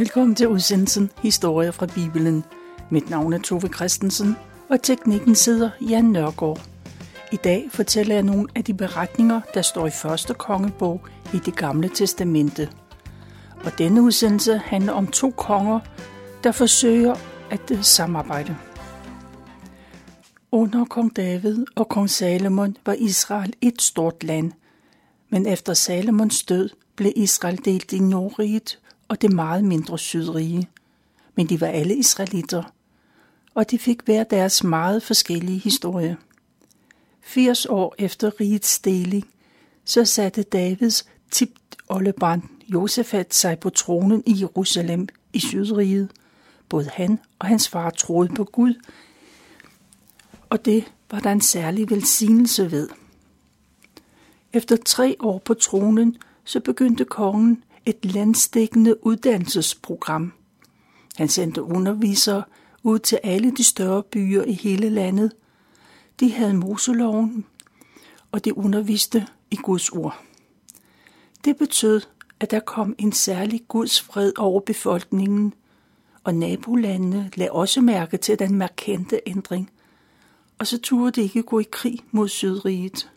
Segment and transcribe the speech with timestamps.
[0.00, 2.44] Velkommen til udsendelsen Historier fra Bibelen.
[2.90, 4.36] Mit navn er Tove Christensen,
[4.68, 6.60] og teknikken sidder Jan Nørgaard.
[7.32, 11.00] I dag fortæller jeg nogle af de beretninger, der står i første kongebog
[11.34, 12.68] i det gamle testamente.
[13.64, 15.80] Og denne udsendelse handler om to konger,
[16.44, 17.14] der forsøger
[17.50, 18.56] at øh, samarbejde.
[20.52, 24.52] Under kong David og kong Salomon var Israel et stort land,
[25.28, 28.79] men efter Salomons død blev Israel delt i Nordriget
[29.10, 30.68] og det meget mindre Sydrige.
[31.34, 32.62] Men de var alle israelitter,
[33.54, 36.16] og de fik hver deres meget forskellige historie.
[37.20, 39.28] 80 år efter rigets deling,
[39.84, 46.10] så satte Davids tipt oldebarn Josefat sig på tronen i Jerusalem i Sydriget.
[46.68, 48.74] Både han og hans far troede på Gud,
[50.48, 52.88] og det var der en særlig velsignelse ved.
[54.52, 60.32] Efter tre år på tronen, så begyndte kongen et landstækkende uddannelsesprogram.
[61.16, 62.42] Han sendte undervisere
[62.82, 65.32] ud til alle de større byer i hele landet.
[66.20, 67.44] De havde Moseloven,
[68.32, 70.22] og de underviste i Guds ord.
[71.44, 72.00] Det betød,
[72.40, 75.54] at der kom en særlig Guds fred over befolkningen,
[76.24, 79.70] og nabolandene lagde også mærke til den markante ændring,
[80.58, 83.10] og så turde de ikke gå i krig mod Sydriget.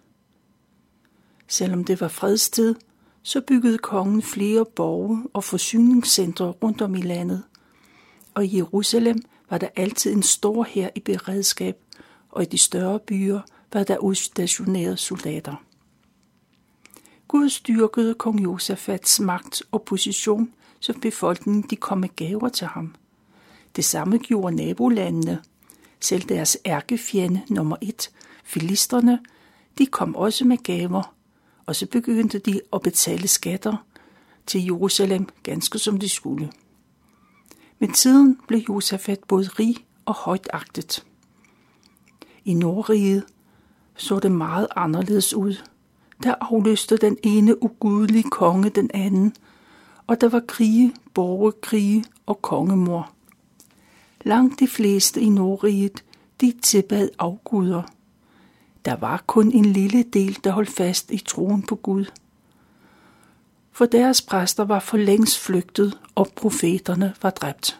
[1.47, 2.75] Selvom det var fredstid,
[3.23, 7.43] så byggede kongen flere borge og forsyningscentre rundt om i landet.
[8.33, 11.77] Og i Jerusalem var der altid en stor hær i beredskab,
[12.29, 13.39] og i de større byer
[13.73, 15.55] var der udstationerede soldater.
[17.27, 22.95] Gud styrkede kong Josafats magt og position, så befolkningen de kom med gaver til ham.
[23.75, 25.41] Det samme gjorde nabolandene.
[25.99, 28.11] Selv deres ærkefjende nummer et,
[28.43, 29.19] filisterne,
[29.77, 31.13] de kom også med gaver,
[31.65, 33.85] og så begyndte de at betale skatter
[34.45, 36.51] til Jerusalem, ganske som de skulle.
[37.79, 39.75] Med tiden blev Josafat både rig
[40.05, 41.05] og højt agtet.
[42.45, 43.23] I Nordriget
[43.95, 45.55] så det meget anderledes ud.
[46.23, 49.35] Der afløste den ene ugudelige konge den anden,
[50.07, 53.11] og der var krige, borgerkrige og kongemor.
[54.23, 56.03] Langt de fleste i Nordriget,
[56.41, 57.83] de tilbad afguder–
[58.85, 62.05] der var kun en lille del, der holdt fast i troen på Gud.
[63.71, 67.79] For deres præster var for længst flygtet, og profeterne var dræbt.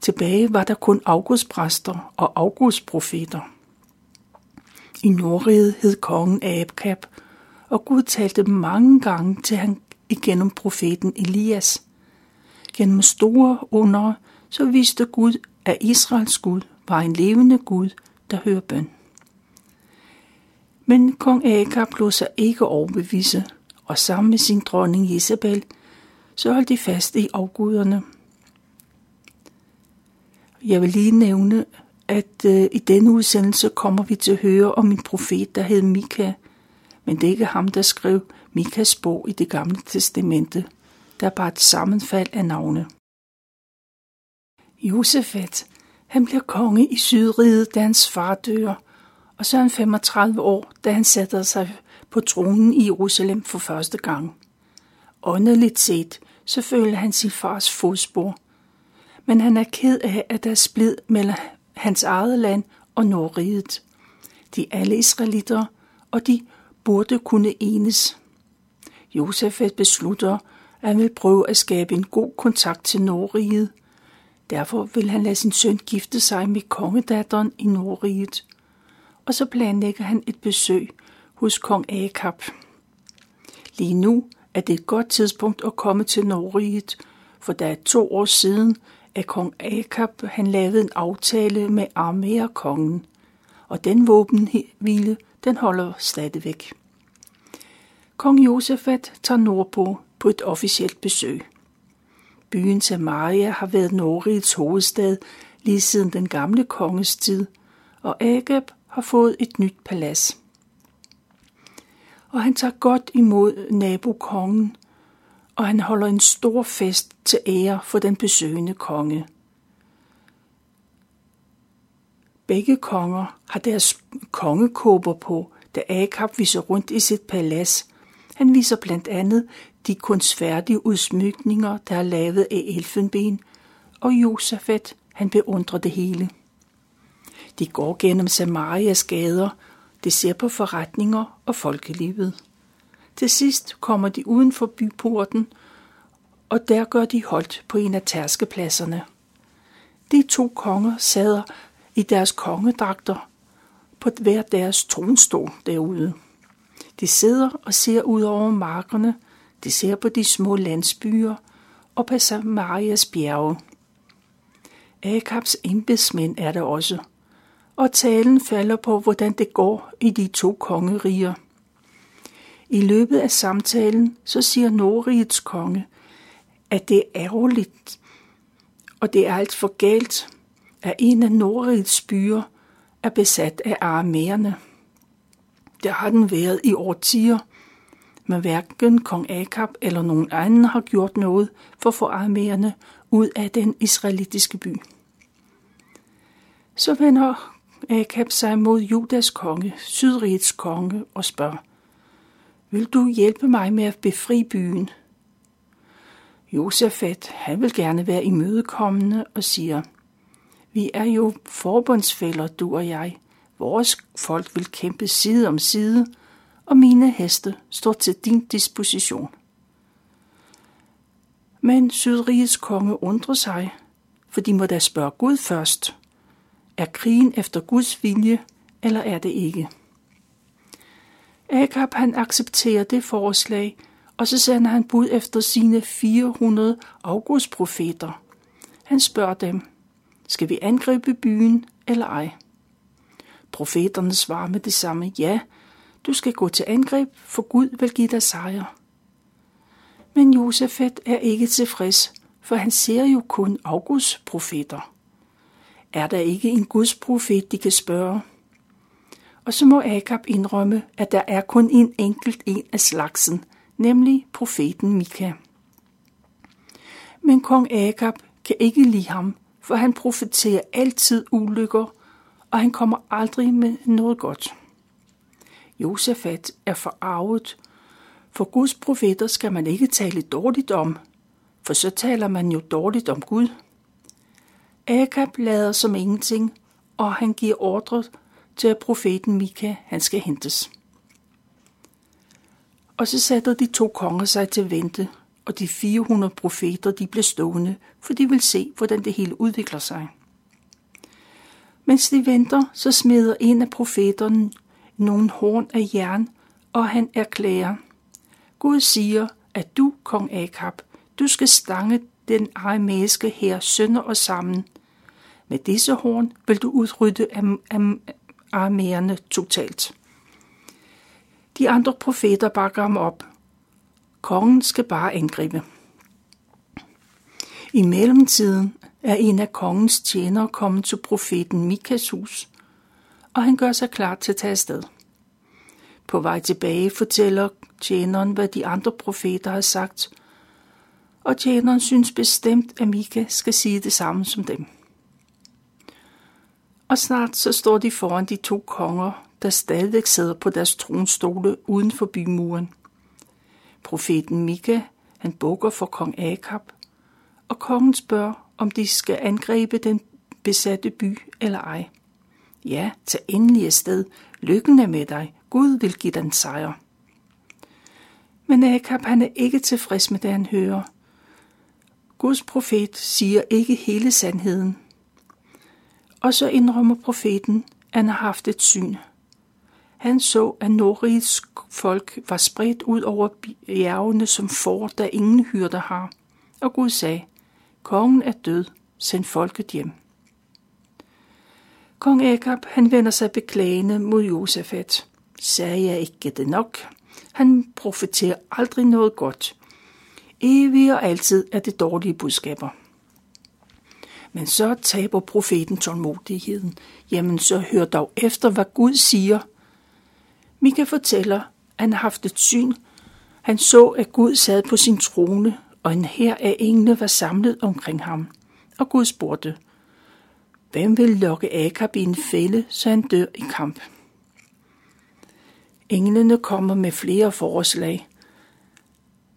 [0.00, 3.40] Tilbage var der kun augustpræster og augustprofeter.
[5.02, 7.06] I Nordriget hed kongen Abkab,
[7.68, 11.82] og Gud talte mange gange til han igennem profeten Elias.
[12.76, 14.12] Gennem store under,
[14.48, 15.32] så viste Gud,
[15.64, 17.88] at Israels Gud var en levende Gud,
[18.30, 18.93] der hører bøn.
[20.86, 23.44] Men kong Akab lod sig ikke overbevise,
[23.84, 25.64] og sammen med sin dronning Isabel,
[26.34, 28.02] så holdt de fast i afguderne.
[30.64, 31.64] Jeg vil lige nævne,
[32.08, 35.82] at øh, i denne udsendelse kommer vi til at høre om en profet, der hed
[35.82, 36.32] Mika,
[37.04, 38.20] men det er ikke ham, der skrev
[38.52, 40.64] Mikas bog i det gamle testamente.
[41.20, 42.86] Der er bare et sammenfald af navne.
[44.82, 45.66] Josefat,
[46.06, 48.82] han bliver konge i Sydriget, da hans far dør,
[49.38, 51.76] og så er han 35 år, da han sætter sig
[52.10, 54.36] på tronen i Jerusalem for første gang.
[55.22, 58.36] Åndeligt set, så føler han sin fars fodspor.
[59.26, 61.34] Men han er ked af, at der er splid mellem
[61.72, 62.62] hans eget land
[62.94, 63.82] og Nordriget.
[64.56, 65.64] De er alle israelitter,
[66.10, 66.40] og de
[66.84, 68.18] burde kunne enes.
[69.14, 70.38] Josef beslutter,
[70.82, 73.70] at han vil prøve at skabe en god kontakt til Nordriget.
[74.50, 78.44] Derfor vil han lade sin søn gifte sig med kongedatteren i Nordriget
[79.26, 80.90] og så planlægger han et besøg
[81.34, 82.42] hos kong Akab.
[83.78, 84.24] Lige nu
[84.54, 86.96] er det et godt tidspunkt at komme til Norriget,
[87.40, 88.76] for der er to år siden,
[89.14, 93.06] at kong Akab han lavede en aftale med Armea-kongen,
[93.68, 96.72] og den våbenhvile, den holder stadigvæk.
[98.16, 101.42] Kong Josefat tager nordpå på et officielt besøg.
[102.50, 105.16] Byen Samaria har været Norrigets hovedstad
[105.62, 107.46] lige siden den gamle konges tid,
[108.02, 110.38] og Agab har fået et nyt palads.
[112.28, 114.76] Og han tager godt imod nabokongen,
[115.56, 119.26] og han holder en stor fest til ære for den besøgende konge.
[122.46, 123.98] Begge konger har deres
[124.30, 127.88] kongekåber på, da Akab viser rundt i sit palads.
[128.34, 129.48] Han viser blandt andet
[129.86, 133.40] de kunstfærdige udsmykninger, der er lavet af elfenben,
[134.00, 136.30] og Josafat, han beundrer det hele.
[137.58, 139.48] De går gennem Samarias gader,
[140.04, 142.34] de ser på forretninger og folkelivet.
[143.16, 145.46] Til sidst kommer de uden for byporten,
[146.48, 149.02] og der gør de holdt på en af tærskepladserne.
[150.12, 151.42] De to konger sad
[151.94, 153.28] i deres kongedragter
[154.00, 156.12] på hver deres tronstol derude.
[157.00, 159.14] De sidder og ser ud over markerne,
[159.64, 161.34] de ser på de små landsbyer
[161.94, 163.56] og på Samarias bjerge.
[165.02, 166.98] Akabs embedsmænd er der også,
[167.76, 171.34] og talen falder på, hvordan det går i de to kongeriger.
[172.68, 175.86] I løbet af samtalen så siger Nordrigets konge,
[176.70, 178.00] at det er ærgerligt,
[179.00, 180.28] og det er alt for galt,
[180.82, 182.42] at en af Nordrigets byer
[183.02, 184.54] er besat af aramæerne.
[185.82, 187.38] Det har den været i årtier,
[188.26, 191.48] men hverken kong Akab eller nogen anden har gjort noget
[191.78, 192.74] for at få aramæerne
[193.10, 194.76] ud af den israelitiske by.
[196.76, 197.53] Så vender
[197.90, 201.56] Øh, Akab sig mod Judas konge, Sydrigets konge, og spørger,
[202.70, 204.90] Vil du hjælpe mig med at befri byen?
[206.52, 209.82] Josefat, han vil gerne være imødekommende og siger,
[210.72, 213.18] Vi er jo forbundsfælder, du og jeg.
[213.58, 216.06] Vores folk vil kæmpe side om side,
[216.66, 219.28] og mine heste står til din disposition.
[221.60, 223.74] Men Sydrigets konge undrer sig,
[224.28, 225.94] for de må da spørge Gud først.
[226.76, 228.38] Er krigen efter Guds vilje,
[228.82, 229.68] eller er det ikke?
[231.50, 233.76] Akab han accepterer det forslag,
[234.16, 238.22] og så sender han bud efter sine 400 augustprofeter.
[238.84, 239.62] Han spørger dem,
[240.28, 242.30] skal vi angribe byen eller ej?
[243.52, 245.40] Profeterne svarer med det samme, ja,
[246.06, 248.74] du skal gå til angreb, for Gud vil give dig sejr.
[250.14, 254.93] Men Josefet er ikke tilfreds, for han ser jo kun Augusts profeter.
[255.94, 258.20] Er der ikke en Guds profet, de kan spørge?
[259.44, 263.44] Og så må Akab indrømme, at der er kun en enkelt en af slagsen,
[263.76, 265.32] nemlig profeten Mika.
[267.22, 268.14] Men kong Akab
[268.44, 271.94] kan ikke lide ham, for han profeterer altid ulykker,
[272.50, 274.54] og han kommer aldrig med noget godt.
[275.78, 277.56] Josefat er forarvet,
[278.30, 280.98] for Guds profeter skal man ikke tale dårligt om,
[281.62, 283.48] for så taler man jo dårligt om Gud.
[284.86, 286.52] Akab lader som ingenting,
[286.96, 288.04] og han giver ordre
[288.56, 290.70] til, at profeten Mika han skal hentes.
[292.96, 295.08] Og så satte de to konger sig til vente,
[295.44, 299.78] og de 400 profeter de blev stående, for de vil se, hvordan det hele udvikler
[299.78, 300.08] sig.
[301.84, 304.50] Mens de venter, så smider en af profeterne
[304.96, 306.28] nogle horn af jern,
[306.72, 307.74] og han erklærer,
[308.58, 310.82] Gud siger, at du, kong Akab,
[311.18, 314.64] du skal stange den aramæiske her sønder og sammen.
[315.54, 318.00] Med disse horn vil du udrydde am- am-
[318.52, 319.94] aramæerne totalt.
[321.58, 323.24] De andre profeter bakker ham op.
[324.20, 325.62] Kongen skal bare angribe.
[327.72, 332.48] I mellemtiden er en af kongens tjenere kommet til profeten Mikas hus,
[333.34, 334.82] og han gør sig klar til at tage afsted.
[336.06, 337.48] På vej tilbage fortæller
[337.80, 340.10] tjeneren, hvad de andre profeter har sagt,
[341.24, 344.66] og tjeneren synes bestemt, at Mika skal sige det samme som dem.
[346.88, 351.56] Og snart så står de foran de to konger, der stadig sidder på deres tronstole
[351.70, 352.70] uden for bymuren.
[353.82, 354.80] Profeten Mika,
[355.18, 356.72] han bukker for kong Akab,
[357.48, 360.00] og kongen spørger, om de skal angribe den
[360.42, 361.88] besatte by eller ej.
[362.64, 364.04] Ja, tag endelig afsted.
[364.40, 365.34] Lykken er med dig.
[365.50, 366.72] Gud vil give den sejr.
[368.46, 370.82] Men Akab han er ikke tilfreds med det, han hører.
[372.18, 374.78] Guds profet siger ikke hele sandheden.
[376.24, 378.94] Og så indrømmer profeten, at han har haft et syn.
[379.96, 383.28] Han så, at Nordrigets folk var spredt ud over
[383.66, 386.12] bjergene som får, der ingen hyrder har.
[386.60, 387.24] Og Gud sagde,
[387.82, 388.64] kongen er død,
[388.98, 389.90] send folket hjem.
[391.98, 395.06] Kong Akab, han vender sig beklagende mod Josefat.
[395.40, 396.78] Sagde jeg ikke det nok?
[397.32, 399.56] Han profeterer aldrig noget godt.
[400.40, 402.68] Evig og altid er det dårlige budskaber.
[404.36, 406.78] Men så taber profeten tålmodigheden.
[407.10, 409.38] Jamen, så hør dog efter, hvad Gud siger.
[410.60, 411.44] Mika fortæller, at
[411.78, 412.72] han har haft et syn.
[413.42, 417.56] Han så, at Gud sad på sin trone, og en her af engle var samlet
[417.62, 418.28] omkring ham.
[418.78, 419.56] Og Gud spurgte,
[420.72, 423.80] hvem vil lokke Akab i en fælde, så han dør i kamp?
[425.88, 428.08] Englene kommer med flere forslag,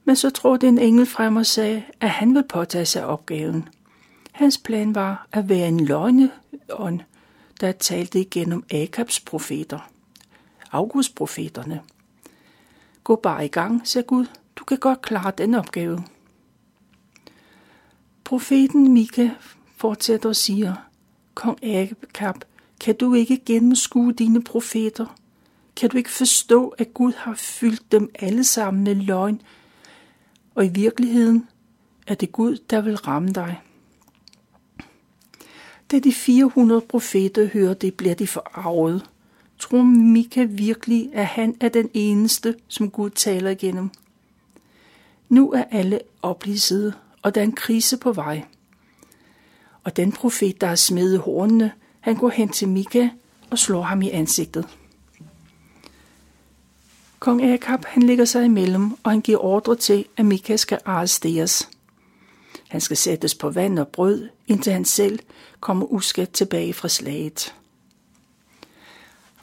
[0.06, 3.70] men så trådte en engel frem og sagde, at han vil påtage sig opgaven.
[4.38, 7.00] Hans plan var at være en løgneånd,
[7.62, 9.90] der talte igennem Akabs profeter,
[10.72, 11.82] August-profeterne.
[13.04, 14.26] Gå bare i gang, sagde Gud.
[14.56, 16.04] Du kan godt klare den opgave.
[18.24, 19.30] Profeten Mika
[19.76, 20.76] fortsætter og siger,
[21.34, 22.36] Kong Akab,
[22.80, 25.18] kan du ikke gennemskue dine profeter?
[25.76, 29.42] Kan du ikke forstå, at Gud har fyldt dem alle sammen med løgn,
[30.56, 31.48] og i virkeligheden
[32.08, 33.62] er det Gud, der vil ramme dig?
[35.92, 39.06] Da de 400 profeter hører det, bliver de forarvet.
[39.60, 43.90] Tror Mika virkelig, at han er den eneste, som Gud taler igennem?
[45.30, 48.44] Nu er alle oplysede, og der er en krise på vej.
[49.84, 53.10] Og den profet, der har smedet hornene, han går hen til Mika
[53.50, 54.68] og slår ham i ansigtet.
[57.20, 61.70] Kong Akab han ligger sig imellem, og han giver ordre til, at Mika skal arresteres.
[62.68, 65.20] Han skal sættes på vand og brød, indtil han selv
[65.60, 67.56] kommer uskadt tilbage fra slaget.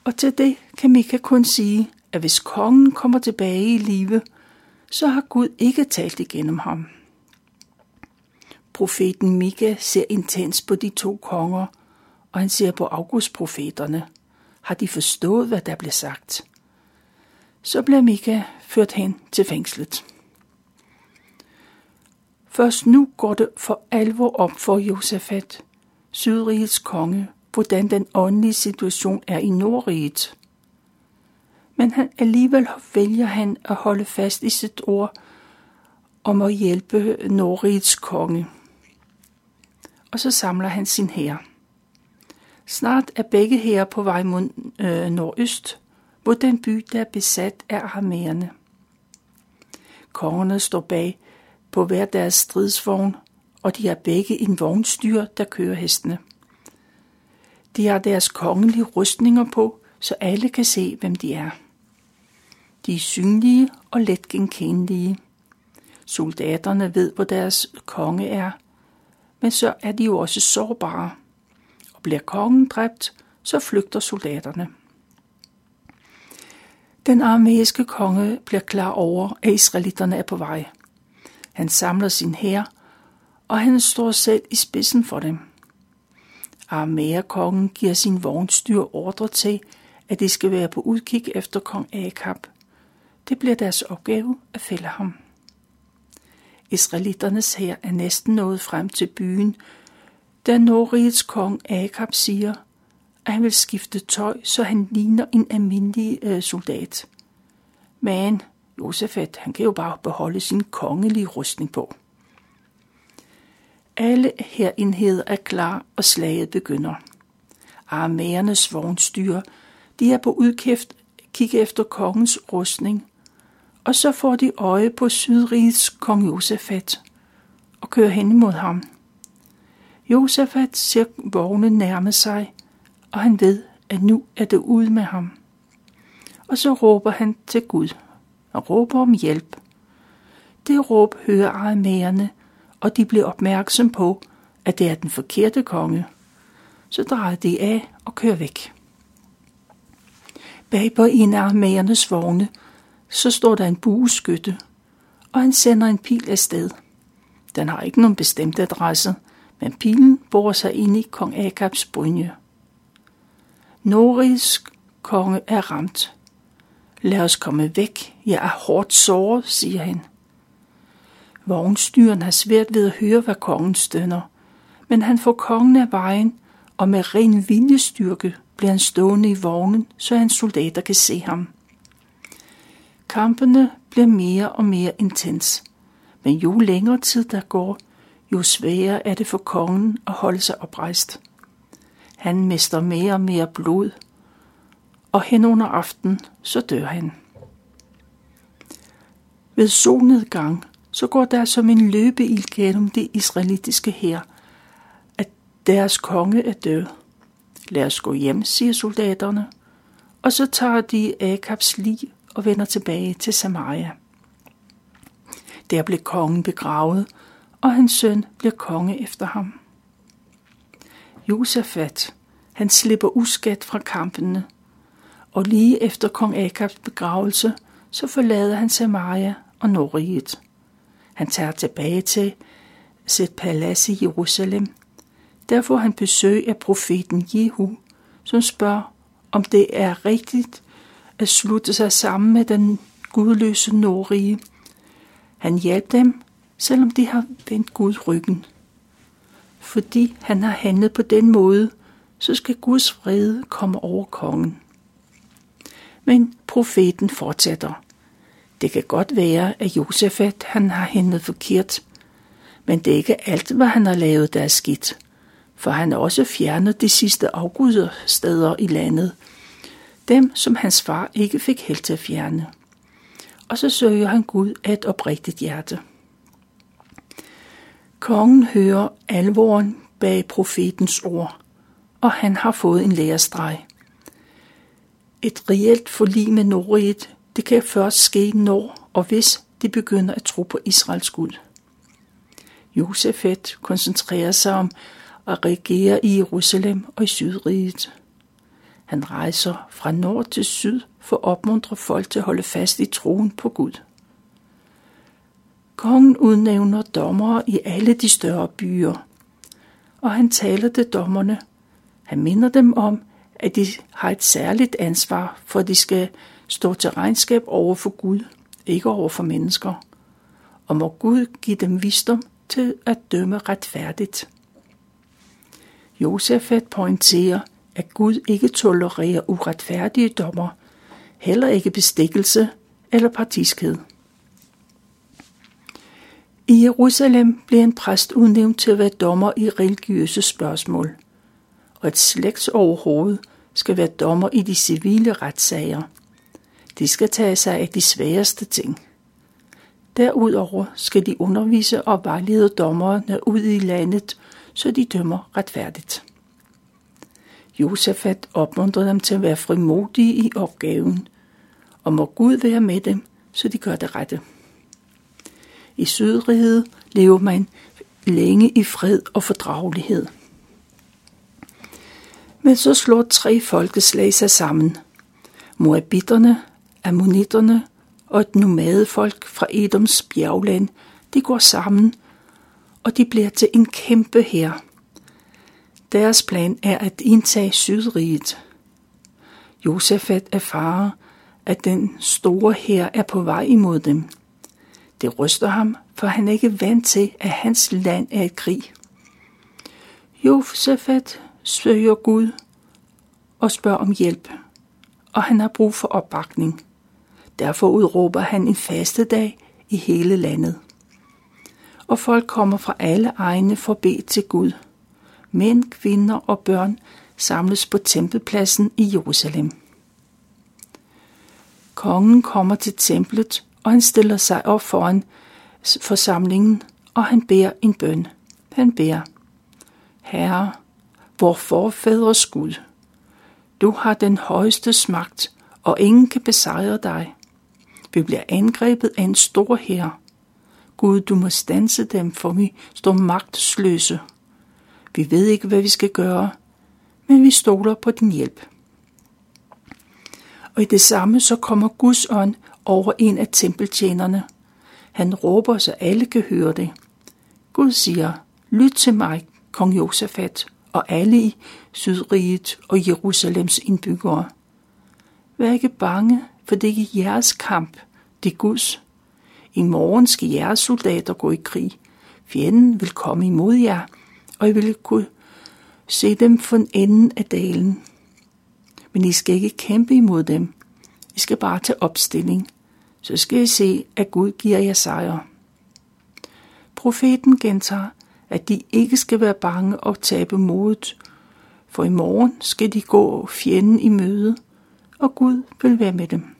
[0.04, 4.20] Og til det kan Mika kun sige, at hvis kongen kommer tilbage i live,
[4.90, 6.86] så har Gud ikke talt igennem ham.
[8.72, 11.66] Profeten Mika ser intens på de to konger,
[12.32, 14.06] og han ser på augustprofeterne.
[14.60, 16.44] Har de forstået, hvad der blev sagt?
[17.62, 20.04] Så bliver Mika ført hen til fængslet.
[22.54, 25.62] Først nu går det for alvor op for Josafat,
[26.10, 30.36] Sydrigets konge, hvordan den åndelige situation er i Nordriget.
[31.76, 35.16] Men han alligevel vælger han at holde fast i sit ord
[36.24, 38.46] om at hjælpe Nordrigets konge.
[40.10, 41.36] Og så samler han sin hær.
[42.66, 44.48] Snart er begge her på vej mod
[44.80, 45.80] øh, nordøst,
[46.26, 48.46] mod den by, der er besat af arméerne.
[50.12, 51.18] Kongerne står bag
[51.74, 53.16] på hver deres stridsvogn,
[53.62, 56.18] og de har begge en vognstyr, der kører hestene.
[57.76, 61.50] De har deres kongelige rustninger på, så alle kan se, hvem de er.
[62.86, 65.18] De er synlige og let genkendelige.
[66.06, 68.50] Soldaterne ved, hvor deres konge er,
[69.40, 71.10] men så er de jo også sårbare.
[71.94, 73.12] Og bliver kongen dræbt,
[73.42, 74.68] så flygter soldaterne.
[77.06, 80.64] Den armæiske konge bliver klar over, at israelitterne er på vej.
[81.54, 82.72] Han samler sin hær,
[83.48, 85.38] og han står selv i spidsen for dem.
[86.68, 89.60] Armæerkongen giver sin vognstyr ordre til,
[90.08, 92.46] at de skal være på udkig efter kong Akab.
[93.28, 95.14] Det bliver deres opgave at fælde ham.
[96.70, 99.56] Israelitternes hær er næsten nået frem til byen,
[100.46, 102.54] da Nordrigets kong Akab siger,
[103.26, 107.06] at han vil skifte tøj, så han ligner en almindelig øh, soldat.
[108.00, 108.42] Men
[108.78, 111.94] Josefat, han kan jo bare beholde sin kongelige rustning på.
[113.96, 116.94] Alle herenheder er klar, og slaget begynder.
[117.88, 119.42] Armæernes vognstyre,
[120.00, 120.94] de er på udkæft,
[121.32, 123.06] kigge efter kongens rustning,
[123.84, 127.00] og så får de øje på Sydrigets kong Josefat
[127.80, 128.82] og kører hen imod ham.
[130.08, 132.54] Josefat ser vognen nærme sig,
[133.12, 135.30] og han ved, at nu er det ude med ham.
[136.48, 137.88] Og så råber han til Gud
[138.54, 139.56] og råber om hjælp.
[140.66, 142.30] Det råb hører aramæerne,
[142.80, 144.22] og de bliver opmærksom på,
[144.64, 146.06] at det er den forkerte konge.
[146.88, 148.72] Så drejer de af og kører væk.
[150.70, 152.48] Bag på en af armæernes vogne,
[153.08, 154.58] så står der en bueskytte,
[155.32, 156.70] og han sender en pil afsted.
[157.56, 159.14] Den har ikke nogen bestemt adresse,
[159.60, 162.32] men pilen borer sig ind i kong Akabs brynje.
[163.82, 164.70] Norisk
[165.02, 166.14] konge er ramt.
[167.04, 168.14] Lad os komme væk.
[168.26, 170.00] Jeg er hårdt såret, siger han.
[171.46, 174.20] Vognstyren har svært ved at høre, hvad kongen stønner,
[174.88, 176.34] men han får kongen af vejen,
[176.76, 181.48] og med ren viljestyrke bliver han stående i vognen, så hans soldater kan se ham.
[183.08, 185.64] Kampene bliver mere og mere intens,
[186.22, 187.78] men jo længere tid der går,
[188.32, 191.20] jo sværere er det for kongen at holde sig oprejst.
[192.16, 193.90] Han mister mere og mere blod,
[195.14, 197.12] og hen under aften, så dør han.
[199.56, 204.20] Ved solnedgang, så går der som en løbeild gennem det israelitiske her,
[205.18, 205.28] at
[205.66, 206.86] deres konge er død.
[207.68, 209.46] Lad os gå hjem, siger soldaterne,
[210.22, 211.98] og så tager de Akabs lig
[212.34, 213.90] og vender tilbage til Samaria.
[215.70, 217.06] Der blev kongen begravet,
[217.60, 219.60] og hans søn bliver konge efter ham.
[221.28, 222.14] Josafat,
[222.52, 224.44] han slipper uskat fra kampene,
[225.34, 227.52] og lige efter kong Akabs begravelse,
[227.90, 230.40] så forlader han Samaria og Nordriget.
[231.14, 232.34] Han tager tilbage til
[233.06, 234.66] sit palads i Jerusalem.
[235.48, 237.76] Der får han besøg af profeten Jehu,
[238.24, 238.94] som spørger,
[239.32, 240.62] om det er rigtigt
[241.18, 242.78] at slutte sig sammen med den
[243.12, 244.38] gudløse Nordrige.
[245.38, 246.22] Han hjælper dem,
[246.58, 248.44] selvom de har vendt Gud ryggen.
[249.60, 251.70] fordi han har handlet på den måde,
[252.18, 254.60] så skal Guds vrede komme over kongen.
[256.04, 257.82] Men profeten fortsætter.
[258.60, 261.82] Det kan godt være, at Josefat han har handlet forkert,
[262.66, 264.98] men det er ikke alt, hvad han har lavet, der er skidt.
[265.56, 269.12] For han har også fjernet de sidste afgudersteder i landet.
[270.08, 272.46] Dem, som hans far ikke fik held til at fjerne.
[273.48, 275.78] Og så søger han Gud af et oprigtigt hjerte.
[278.00, 281.36] Kongen hører alvoren bag profetens ord,
[282.00, 283.58] og han har fået en lærestreg.
[285.26, 290.22] Et reelt forlig med Nordriget, det kan først ske når og hvis de begynder at
[290.22, 291.30] tro på Israels Gud.
[292.74, 294.70] Josefet koncentrerer sig om
[295.26, 297.92] at regere i Jerusalem og i Sydriget.
[298.84, 302.86] Han rejser fra nord til syd for at opmuntre folk til at holde fast i
[302.86, 303.80] troen på Gud.
[305.76, 309.06] Kongen udnævner dommere i alle de større byer,
[310.00, 311.38] og han taler til dommerne.
[312.02, 313.02] Han minder dem om,
[313.44, 316.08] at de har et særligt ansvar, for at de skal
[316.48, 318.20] stå til regnskab over for Gud,
[318.66, 319.84] ikke over for mennesker.
[320.66, 324.28] Og må Gud give dem visdom til at dømme retfærdigt.
[326.00, 327.40] Josefat pointerer,
[327.74, 330.48] at Gud ikke tolererer uretfærdige dommer,
[331.18, 332.48] heller ikke bestikkelse
[332.92, 333.76] eller partiskhed.
[336.46, 340.90] I Jerusalem blev en præst udnævnt til at være dommer i religiøse spørgsmål,
[341.80, 343.18] og et slægtsoverhoved
[343.54, 345.82] skal være dommer i de civile retssager.
[346.78, 348.80] De skal tage sig af de sværeste ting.
[349.96, 354.18] Derudover skal de undervise og vejlede dommerne ud i landet,
[354.54, 356.04] så de dømmer retfærdigt.
[357.58, 361.08] Josefat opmuntrede dem til at være frimodige i opgaven,
[361.84, 363.02] og må Gud være med dem,
[363.32, 364.20] så de gør det rette.
[365.76, 367.48] I Sydriget lever man
[368.06, 370.06] længe i fred og fordragelighed.
[372.44, 374.76] Men så slår tre folkeslag sig sammen.
[375.56, 376.42] Moabitterne,
[376.84, 377.62] Ammonitterne
[378.06, 380.68] og et nomadefolk fra Edoms bjergland,
[381.14, 381.94] de går sammen,
[382.82, 384.52] og de bliver til en kæmpe her.
[385.92, 388.38] Deres plan er at indtage Sydriget.
[389.64, 390.90] Josefat erfarer,
[391.46, 394.04] at den store her er på vej imod dem.
[395.00, 398.72] Det ryster ham, for han er ikke vant til, at hans land er i krig.
[400.24, 402.32] Josefat søger Gud
[403.38, 404.28] og spørger om hjælp,
[405.12, 406.64] og han har brug for opbakning.
[407.38, 410.58] Derfor udråber han en fastedag i hele landet.
[411.86, 414.52] Og folk kommer fra alle egne for at bede til Gud.
[415.32, 416.78] Mænd, kvinder og børn
[417.16, 419.50] samles på tempelpladsen i Jerusalem.
[421.74, 425.04] Kongen kommer til templet, og han stiller sig op foran
[425.80, 426.62] forsamlingen,
[426.94, 428.06] og han beder en bøn.
[428.52, 429.00] Han beder,
[430.02, 430.52] Herre,
[431.24, 432.54] vor forfædres Gud,
[433.60, 435.32] du har den højeste magt,
[435.62, 437.14] og ingen kan besejre dig.
[437.94, 440.00] Vi bliver angrebet af en stor hær.
[440.76, 444.00] Gud, du må stanse dem, for vi står magtesløse.
[444.96, 446.30] Vi ved ikke, hvad vi skal gøre,
[447.06, 448.40] men vi stoler på din hjælp.
[450.54, 452.34] Og i det samme så kommer Guds ånd
[452.64, 454.22] over en af tempeltjenerne.
[454.92, 456.70] Han råber, så alle kan høre det.
[457.52, 458.12] Gud siger,
[458.50, 461.36] lyt til mig, kong Josafat, og alle i
[461.72, 464.24] Sydriget og Jerusalems indbyggere.
[465.38, 467.76] Vær ikke bange, for det er ikke jeres kamp,
[468.22, 468.82] det er Guds.
[469.54, 471.78] I morgen skal jeres soldater gå i krig.
[472.26, 473.80] Fjenden vil komme imod jer,
[474.38, 475.06] og I vil kunne
[475.86, 477.82] se dem for enden af dalen.
[478.92, 480.54] Men I skal ikke kæmpe imod dem.
[481.16, 482.48] I skal bare tage opstilling.
[483.00, 485.26] Så skal I se, at Gud giver jer sejr.
[486.74, 487.88] Profeten gentager,
[488.30, 490.96] at de ikke skal være bange og tabe modet,
[491.68, 494.36] for i morgen skal de gå fjenden i møde,
[494.98, 496.34] og Gud vil være med dem.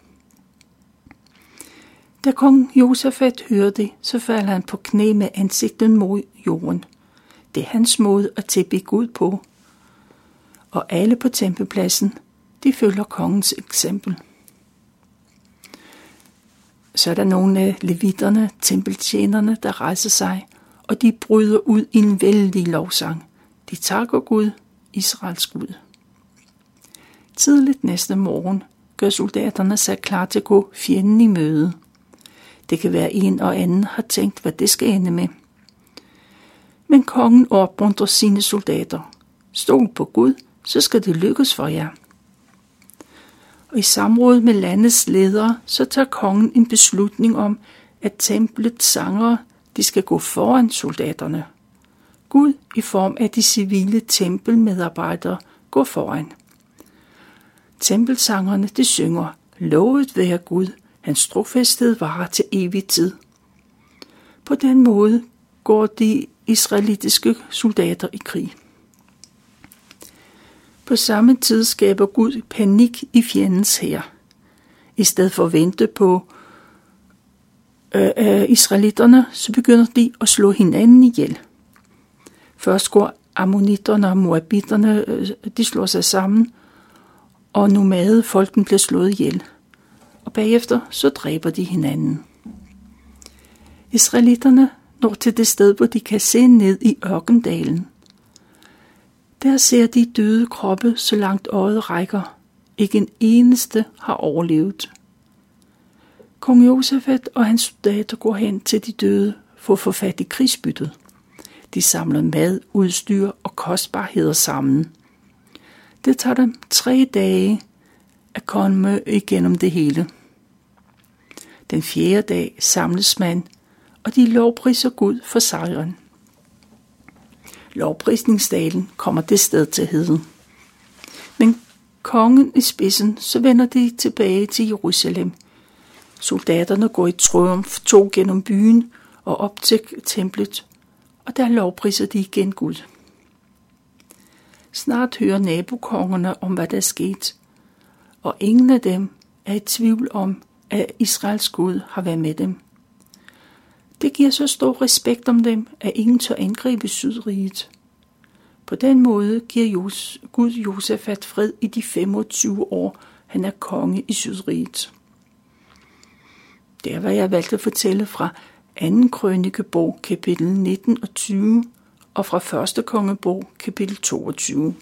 [2.25, 6.85] Da kong Josafat hører det, så falder han på knæ med ansigtet mod jorden.
[7.55, 9.43] Det er hans måde at tilbe Gud på.
[10.71, 12.19] Og alle på tempelpladsen,
[12.63, 14.17] de følger kongens eksempel.
[16.95, 20.47] Så er der nogle af levitterne, tempeltjenerne, der rejser sig,
[20.89, 23.25] og de bryder ud i en vældig lovsang.
[23.71, 24.51] De takker Gud,
[24.93, 25.75] Israels Gud.
[27.37, 28.63] Tidligt næste morgen
[28.97, 31.73] gør soldaterne sig klar til at gå fjenden i møde.
[32.71, 35.29] Det kan være en og anden har tænkt, hvad det skal ende med.
[36.89, 39.11] Men kongen opmuntrer sine soldater.
[39.53, 41.89] Stol på Gud, så skal det lykkes for jer.
[43.69, 47.59] Og i samråd med landets ledere, så tager kongen en beslutning om,
[48.03, 49.39] at templets sangere,
[49.77, 51.45] de skal gå foran soldaterne.
[52.29, 55.39] Gud i form af de civile tempelmedarbejdere
[55.71, 56.33] går foran.
[57.81, 60.67] Tempelsangerne de synger, lovet være Gud,
[61.01, 63.13] hans trofæsthed varer til evig tid.
[64.45, 65.23] På den måde
[65.65, 68.55] går de israelitiske soldater i krig.
[70.85, 74.11] På samme tid skaber Gud panik i fjendens hær.
[74.97, 76.27] I stedet for at vente på
[77.95, 81.39] øh, øh, israelitterne, så begynder de at slå hinanden ihjel.
[82.57, 86.53] Først går ammonitterne og moabitterne, øh, de slår sig sammen,
[87.53, 89.43] og nomade folken bliver slået ihjel.
[90.25, 92.25] Og bagefter så dræber de hinanden.
[93.93, 94.71] Israelitterne
[95.05, 97.89] når til det sted, hvor de kan se ned i ørkendalen.
[99.43, 102.37] Der ser de døde kroppe, så langt øjet rækker.
[102.79, 104.91] Ikke en eneste har overlevet.
[106.45, 110.23] Kong Josefat og hans soldater går hen til de døde for at få fat i
[110.23, 110.99] krigsbyttet.
[111.75, 114.91] De samler mad, udstyr og kostbarheder sammen.
[116.05, 117.61] Det tager dem tre dage
[118.35, 120.09] at komme igennem det hele.
[121.71, 123.47] Den fjerde dag samles man,
[124.03, 125.97] og de lovpriser Gud for sejren.
[127.73, 130.25] Lovprisningsdalen kommer det sted til heden.
[131.39, 131.61] Men
[132.03, 135.33] kongen i spidsen, så vender de tilbage til Jerusalem.
[136.25, 138.93] Soldaterne går i triumf tog gennem byen
[139.25, 140.67] og op til templet,
[141.25, 142.75] og der lovpriser de igen Gud.
[144.73, 147.37] Snart hører nabokongerne om, hvad der er sket,
[148.23, 149.11] og ingen af dem
[149.45, 152.59] er i tvivl om, at Israels Gud har været med dem.
[154.03, 157.71] Det giver så stor respekt om dem, at ingen tør angribe Sydriget.
[158.67, 159.91] På den måde giver
[160.33, 164.93] Gud Josefat fred i de 25 år, han er konge i Sydriget.
[166.85, 168.29] Det er, hvad jeg valgte at fortælle fra
[168.81, 168.87] 2.
[169.13, 171.65] krønikebog, kapitel 19 og 20,
[172.15, 172.87] og fra 1.
[172.87, 174.75] kongebog, kapitel 22.